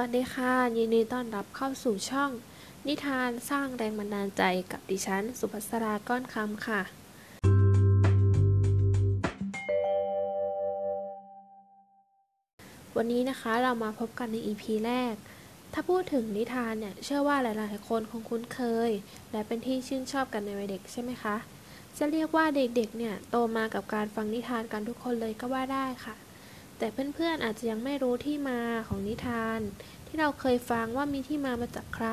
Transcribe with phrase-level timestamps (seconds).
[0.00, 2.30] วัสดีค่ะ ยินดีต้อนรับเข้าสู่ช่อง
[2.86, 4.42] นิทานสร้างแรงบันดาลใจ
[4.72, 6.80] กับดิฉัน สุภัสราก้อนคำค่ะ
[12.96, 15.14] วันนี้นะคะเรามาพบกันใน EP แรก
[15.72, 18.90] ถ้าพูดถึงนิทานเนี่ย เชื่อว่าหลายๆคนคงคุ้นเคย
[19.32, 21.36] และเป็นที่ชื่นชอบกันในวัยเด็กใช่ไหมคะ
[21.96, 26.16] จะเรียกว่าเด็กๆ เนี่ยโตมากับการฟังนิทานกันทุกคนเลยก็ว่าได้ค่ะ
[26.78, 29.60] แต่เพื่อนๆอาจจะยังไม่รู้ที่มาของนิทาน
[30.06, 32.08] ที่เราเคยฟังว่ามีที่มามาจากใคร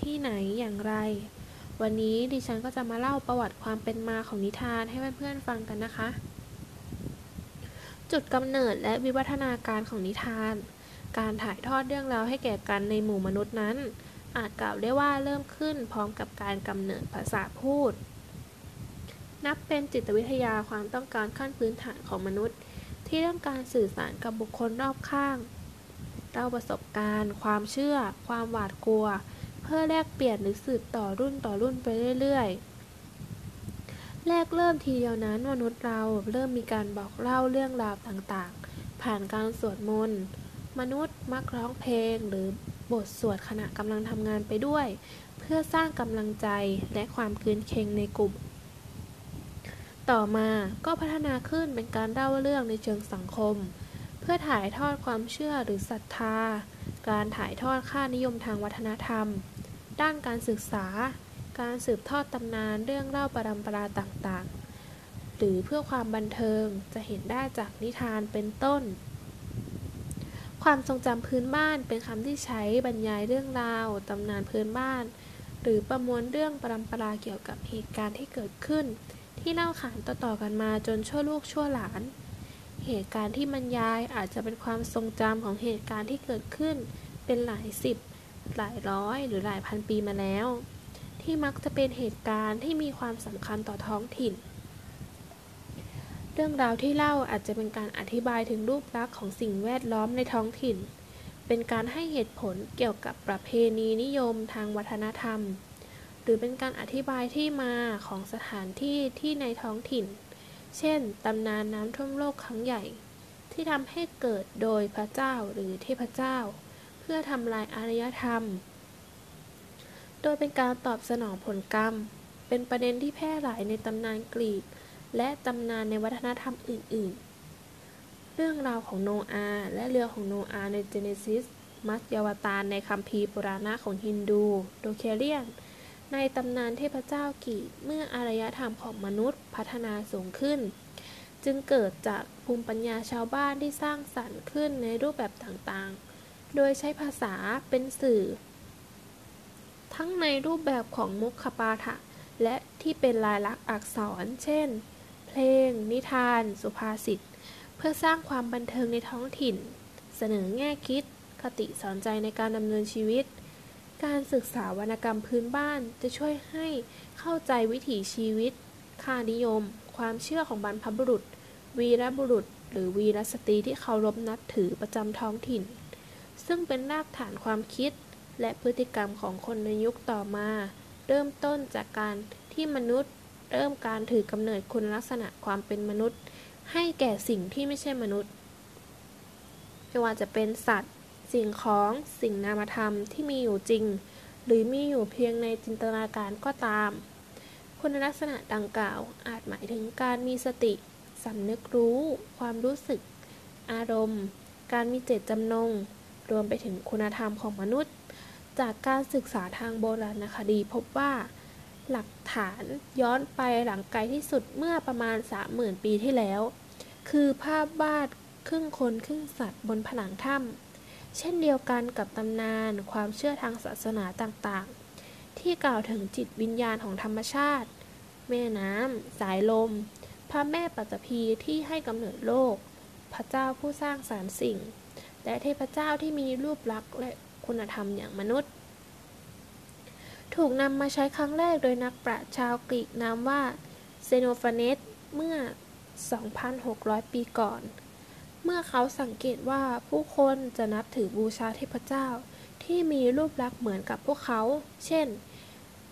[0.00, 0.94] ที่ไหนอย่างไร
[1.82, 6.08] วันนี้ดิฉันก็จะมาเล่าประวัติความเป็นมาของนิทานให้เพื่อนๆฟังกันนะคะ
[8.12, 10.54] จุดกำเนิดและวิวัฒนาการของนิทาน
[11.18, 13.76] การถ่ายทอดเรื่องราวให้แก่กันในหมู่มนุษย์นั้น
[14.36, 17.92] อาจกล่าวได้ว่าเริ่มขึ้นพร้อมกับการกำเนิดภาษาพูด
[19.46, 22.56] นับเป็นจิตวิทยาความต้องการขั้นพื้นฐานของมนุษย์
[23.14, 25.36] ที่ต้องการสื่อสารกับบุคคลรอบข้าง
[26.32, 27.96] เล่าประสบการณ์ ความเชื่อ
[28.28, 29.06] ความหวาดกลัว
[29.62, 31.86] เพื่อแลกเปลี่ยนหรือสืบต่อรุ่นต่อรุ่นไป
[32.20, 36.00] เรื่อยๆ แรกเริ่มทีเดียวนั้นมนุษย์เรา
[36.32, 40.20] เริ่มมีการบอกเล่าเรื่องราวต่างๆ ผ่านการสวดมนต์
[40.78, 42.46] มนุษย์มักร้องเพลงหรือ
[42.92, 44.86] บทสวดขณะกำลังทำงานไปด้วย
[45.38, 46.48] เพื่อสร้างกำลังใจ
[46.94, 48.32] และความคืนเค็งในกลุ่ม
[50.10, 50.50] ต่อมา
[50.86, 53.56] ก็พัฒนาขึ้นเป็นการเล่าเรื่องในเชิงสังคม
[54.20, 56.38] เพื่อถ่ายทอดความเชื่อหรือศรัทธา
[57.08, 59.26] การถ่ายทอดค่านิยมทางวัฒนธรรม
[60.00, 60.86] ด้านการศึกษา
[61.60, 66.64] การสืบทอดตำนานเรื่องเล่าประดำปราต่างๆ หรือเพื่อความบันเทิง
[66.94, 68.82] จะเห็นได้จากนิทานเป็นต้น
[70.64, 75.04] ความทรงจำพื้นบ้านเป็นคำที่ใช้บรรยายเรื่องราวตำนานพื้นบ้าน
[75.62, 78.86] หรือประมวลเรื่องประดำปราเกี่ยวกับเหตุการณ์ที่เกิดขึ้น
[79.42, 82.02] ที่เล่าขานต่อๆกันมาจนชั่วลูกชั่วหลาน
[82.86, 86.76] เหตุการณ์ที่บรรยายอาจจะเป็นความทรงจำของเหตุการณ์ที่เกิดขึ้น
[87.24, 87.96] เป็นหลายสิบ
[88.56, 90.46] หลายร้อย หรือหลายพันปีมาแล้ว
[91.22, 94.34] ที่มักจะเป็นเหตุการณ์ที่มีความสำคัญต่อท้องถิ่น
[96.32, 100.76] เรื่องราวที่เล่าอาจจะเป็นการอธิบายถึงรูปลักษณ์ของสิ่งแวดล้อมในท้องถิ่น
[101.46, 103.48] เป็นการให้เหตุผลเกี่ยวกับประเพ
[103.78, 105.40] ณีนิยมทางวัฒนธรรม
[106.22, 107.74] หรือเป็นการอธิบายที่มา
[108.06, 110.06] ของสถานที่ที่ในท้องถิ่น
[110.78, 112.82] เช่น ตำนานน้ำท่วมโลกครั้งใหญ่
[113.52, 116.36] ที่ทำให้เกิดโดยพระเจ้าหรือเทพเจ้า
[117.00, 118.42] เพื่อทำลายอารยธรรม
[120.22, 121.94] โดยเป็นการตอบสนองผลกรรม
[122.48, 124.62] เป็นประเด็นที่แพร่หลายในตำนานกรีก
[125.16, 127.12] และตำนานในวัฒนธรรมอื่น
[127.74, 131.44] ๆ เรื่องราวของโนอาห์และเรือของโนอาห์ในเจเนซิส
[131.88, 134.44] มัสยาวตารในคัมภีร์ปุราณะของฮินดู
[134.80, 135.44] โดเคเรียน
[136.12, 140.60] ในตำนานเทพเจ้ากีเมื่ออารยธรรมของมนุษย์พัฒนาสูงขึ้น
[141.44, 147.34] จึงเกิดจากภูมิปัญญาชาวบ้านที่สร้างสรรค์ขึ้นในรูปแบบต่างๆ โดยใช้ภาษา
[147.68, 148.22] เป็นสื่อ
[149.94, 151.94] ทั้งในรูปแบบของมุขปาฐะ
[152.42, 154.68] และที่เป็นลายลักษณ์อักษร เช่น
[155.28, 157.20] เพลง นิทาน สุภาษิต
[157.76, 159.56] เพื่อสร้างความบันเทิงในท้องถิ่น
[160.16, 161.04] เสนอแง่คิด
[161.42, 163.24] คติสอนใจในการดำเนินชีวิต
[164.04, 166.66] การศึกษาวรรณกรรมพื้นบ้านจะช่วยให้
[167.18, 168.52] เข้าใจวิถีชีวิต
[169.04, 169.62] ค่านิยม
[169.96, 171.22] ความเชื่อของบรรพบุรุษ
[171.78, 175.62] วีรบุรุษ หรือวีรสตรีที่เคารพนับถือประจำท้องถิ่น
[176.46, 177.92] ซึ่งเป็นรากฐานความคิด
[178.40, 180.48] และพฤติกรรมของคนในยุคต่อมา
[181.08, 182.14] เริ่มต้นจากการ
[182.52, 183.12] ที่มนุษย์
[183.52, 186.20] เริ่มการถือกำเนิดคุณลักษณะความเป็นมนุษย์
[186.72, 188.30] ให้แก่สิ่งที่ไม่ใช่มนุษย์
[189.88, 190.94] ไม่ว่าจะเป็นสัตว์
[191.32, 193.84] สิ่งของสิ่งนามธรรมที่มีอยู่จริง
[194.44, 196.90] หรือมีอยู่เพียงในจินตนาการก็ตาม
[197.80, 200.72] คุณลักษณะดังกล่าวอาจหมายถึงการมีสติ
[201.24, 201.98] สำนึกรู้
[202.38, 203.00] ความรู้สึก
[203.72, 204.22] อารมณ์
[204.72, 205.70] การมีเจตจำนง
[206.30, 207.94] รวมไปถึงคุณธรรมของมนุษย์
[208.60, 211.12] จากการศึกษาทางโบราณคดีพบว่า
[211.90, 212.62] หลักฐาน
[213.00, 215.16] ย้อนไปหลังไกลที่สุดเมื่อประมาณ
[215.50, 216.40] 30,000 ปีที่แล้ว
[217.10, 218.08] คือภาพวาด
[218.48, 220.71] ครึ่งคนครึ่งสัตว์บนผนังถ้ำ
[221.18, 227.68] เช่นเดียวกันกับตำนานความเชื่อทางศาสนาต่างๆ ที่กล่าวถึงจิตวิญญาณของธรรมชาติ
[228.28, 229.70] แม่น้ำ สายลม
[230.30, 232.56] พระแม่ปัจจพีที่ให้กำเนิดโลก
[233.12, 234.58] พระเจ้าผู้สร้างสารสิ่ง
[235.24, 237.10] และเทพเจ้าที่มีรูปลักษณ์และ
[237.46, 238.50] คุณธรรมอย่างมนุษย์
[240.34, 243.42] ถูกนำมาใช้ครั้งแรกโดยนักปราชญ์ชาวกรีกนามว่า
[244.06, 244.78] เซโนฟาเนส
[245.14, 245.36] เมื่อ
[246.24, 247.62] 2,600 ปีก่อน
[248.44, 252.06] เมื่อเขาสังเกตว่าผู้คนจะนับถือบูชาเทพเจ้า
[252.64, 254.42] ที่มีรูปลักษณ์เหมือนกับพวกเขา
[254.86, 255.06] เช่น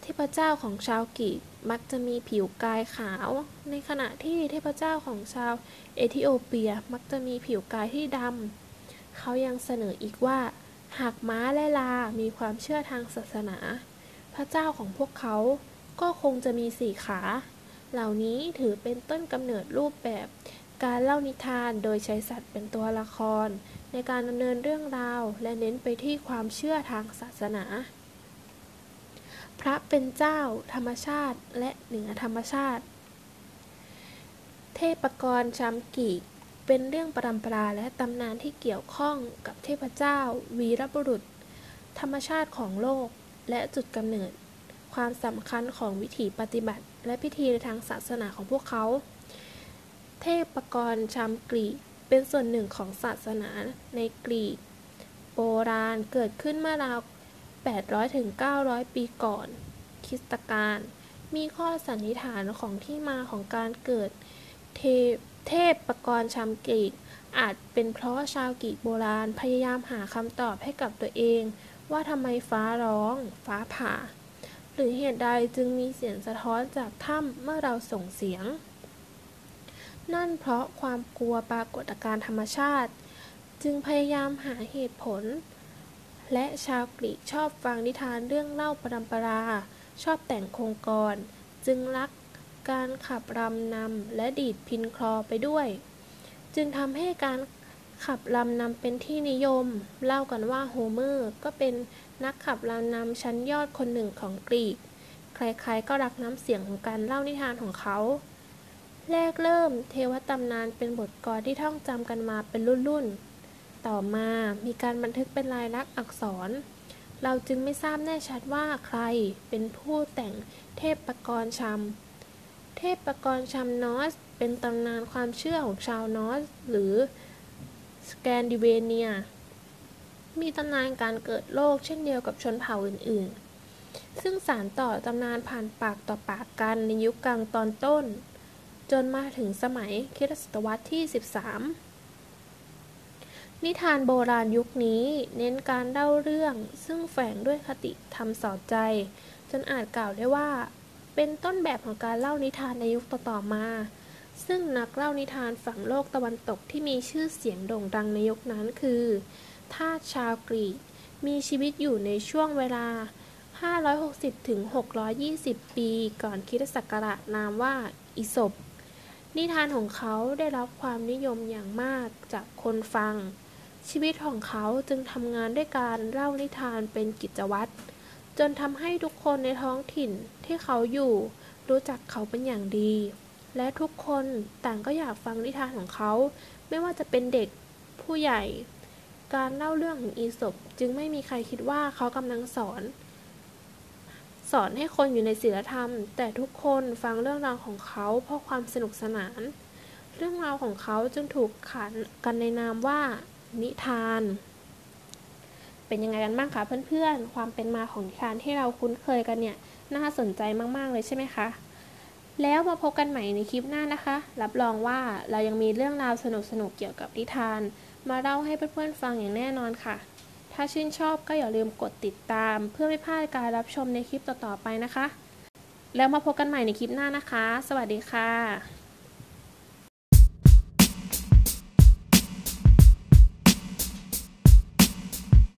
[0.03, 3.29] เทพเจ้าของชาวกรีกมักจะมีผิวกายขาว
[3.71, 5.53] ในขณะที่เทพเจ้าของชาว
[5.97, 10.39] เอธิโอเปียมักจะมีผิวกายที่ดำ เขายังเสนออีกว่า
[10.99, 13.59] หากม้าและลา มีความเชื่อทางศาสนา
[14.35, 15.37] พระเจ้าของพวกเขา
[16.01, 17.21] ก็คงจะมีสี่ขา
[17.93, 20.27] เหล่านี้ถือเป็นต้นกำเนิดรูปแบบ
[20.85, 23.49] การเล่านิทานโดยใช้สัตว์เป็นตัวละคร
[23.93, 27.65] ในการดำเนินเรื่องราว และเน้นไปที่ความเชื่อทางศาสนา
[29.61, 30.41] พระเป็นเจ้า
[30.75, 32.85] ธรรมชาติ และเหนือธรรมชาติ
[34.77, 36.23] เทพกรชำกีก
[36.67, 39.17] เป็นเรื่องปรำปราและตำนานที่เกี่ยวข้อง
[39.47, 40.19] กับเทพเจ้า
[40.59, 41.23] วีรบุรุษ
[41.99, 43.09] ธรรมชาติของโลก
[43.51, 44.31] และจุดกำเนิด
[44.95, 48.85] ความสำคัญของวิถีปฏิบัติ และพิธีในทางศาสนาของพวกเขา
[50.23, 51.77] เทพกรชามกรีก
[52.09, 53.51] เป็นส่วนหนึ่งของศาสนา
[53.95, 54.57] ในกรีก
[55.35, 55.41] โบ
[55.71, 56.99] ราณเกิดขึ้นเมื่อราว
[57.77, 59.47] 800-900 ปีก่อน
[60.07, 60.79] คริสตกาล
[61.35, 64.11] มีข้อสันนิษฐานของที่มาของการเกิด
[64.77, 64.83] เท
[65.13, 65.15] พ
[65.49, 66.93] เทพปกรณ์ชามกรีก
[67.39, 71.43] อาจเป็นเพราะชาวกรีกโบราณพยายามหาคำตอบให้กับตัวเอง
[71.91, 73.17] ว่าทำไมฟ้าร้อง
[73.47, 73.95] ฟ้าผ่า
[74.75, 78.45] หรือเหตุใดจึงมีเสียงสะท้อนจากถ้ำเมื่อเราส่งเสียง
[80.15, 82.93] นั่นเพราะความกลัวปรากฏการธรรมชาติ
[83.63, 85.23] จึงพยายามหาเหตุผล
[86.33, 89.43] และชาวกรีกชอบฟังนิทานเรื่องเล่าปรำปรา
[90.03, 91.15] ชอบแต่งโครงกร
[91.67, 92.11] จึงรัก
[92.71, 95.67] การขับรำนำและดีดพินคลอไปด้วย
[96.55, 97.39] จึงทำให้การ
[98.07, 99.67] ขับรำนำเป็นที่นิยม
[100.07, 101.75] เล่ากันว่าโฮเมอร์ก็เป็น
[102.25, 104.77] นักขับรำนำชั้นยอดคนหนึ่งของกรีก
[105.37, 107.99] ใครๆก็รักน้ำเสียงของการเล่านิทานของเขา
[109.13, 114.29] แรกเริ่มเทวตำนานเป็นบทกรที่ท่องจำกันมาเป็นรุ่นๆ ต่อมา
[114.67, 116.51] มีการบันทึกเป็นลายลักษณ์อักษร
[117.23, 119.01] เราจึงไม่ทราบแน่ชัดว่าใคร
[119.49, 120.35] เป็นผู้แต่ง
[120.79, 126.95] เทพประกรณ์ชำ เทพประกรชัมนอส เป็นตำนานความเชื่อของชาวนอส หรือ
[128.11, 129.11] สแกนดิเวเนีย
[130.41, 138.07] มีตำนานการเกิดโลกเช่นเดียวกับชนเผ่าอื่นๆ ซึ่งสารต่อตำนานผ่านปากต่อปากกันในยุคกลางตอนต้น
[138.91, 141.03] จนมาถึงสมัยคริสตศตวรรษที่
[142.09, 145.05] 13 นิทานโบราณยุคนี้
[145.37, 146.55] เน้นการเล่าเรื่อง
[146.85, 148.77] ซึ่งแฝงด้วยคติธรรมสอนใจ
[149.51, 150.51] จนอาจกล่าวได้ว่า
[151.15, 153.67] เป็นต้นแบบของการเล่านิทานในยุคต่อๆมา
[154.47, 159.05] ซึ่งนักเล่านิทานฝั่งโลกตะวันตกที่มีชื่อเสียงโด่งดังในยุคนั้นคือ
[159.75, 160.77] ทาสชาวกรีก
[161.27, 162.87] มีชีวิตอยู่ในช่วงเวลา
[163.67, 164.61] 560ถึง
[165.19, 165.91] 620 ปี
[166.23, 167.75] ก่อนคริสตศักราชนามว่า
[168.19, 168.53] อิศบ
[169.37, 173.15] นิทานของเขาได้รับความนิยมอย่างมากจากคนฟัง
[173.89, 177.73] ชีวิตของเขาจึงทำงานด้วยการเล่านิทานเป็นกิจวัตร
[178.39, 180.11] จนทำให้ทุกคนในท้องถิ่น
[180.45, 181.13] ที่เขาอยู่
[181.69, 182.95] รู้จักเขาเป็นอย่างดี
[183.57, 184.25] และทุกคน
[184.65, 186.13] ต่างก็อยากฟังนิทานของเขา
[186.69, 187.49] ไม่ว่าจะเป็นเด็ก
[188.01, 188.43] ผู้ใหญ่
[189.35, 192.83] การเล่าเรื่องของอีศบจึงไม่มีใครคิดว่าเขากำลังสอน
[194.53, 199.41] สอนให้คนอยู่ในศีลธรรม แต่ทุกคนฟังเรื่องราวของเขาเพราะความสนุกสนาน
[200.17, 201.93] เรื่องราวของเขาจึงถูกขาน
[202.25, 203.01] กันในนามว่า
[203.63, 204.23] นิทาน
[205.87, 209.57] เป็นยังไงกันบ้างคะเพื่อนๆ ความเป็นมาของนิทานที่เราคุ้นเคยกันเนี่ย
[209.97, 210.43] น่าสนใจ
[210.77, 211.47] มากๆเลยใช่ไหมคะ
[212.43, 214.99] แล้วมาพบกันใหม่ในคลิปหน้านะคะ รับรองว่า
[215.31, 216.27] เรายังมีเรื่องราวส
[216.61, 217.61] นุกๆเกี่ยวกับนิทาน
[218.09, 219.97] มาเล่าให้เพื่อนๆฟังอย่างแน่นอนค่ะ
[220.53, 225.07] ถ้าชื่นชอบก็อย่าลืมกดติดตาม เพื่อไม่พลาดการรับชมในคลิปต่อๆไปนะคะ
[225.97, 228.80] แล้วมาพบกันใหม่ในคลิปหน้านะคะ สวัสดีค่ะ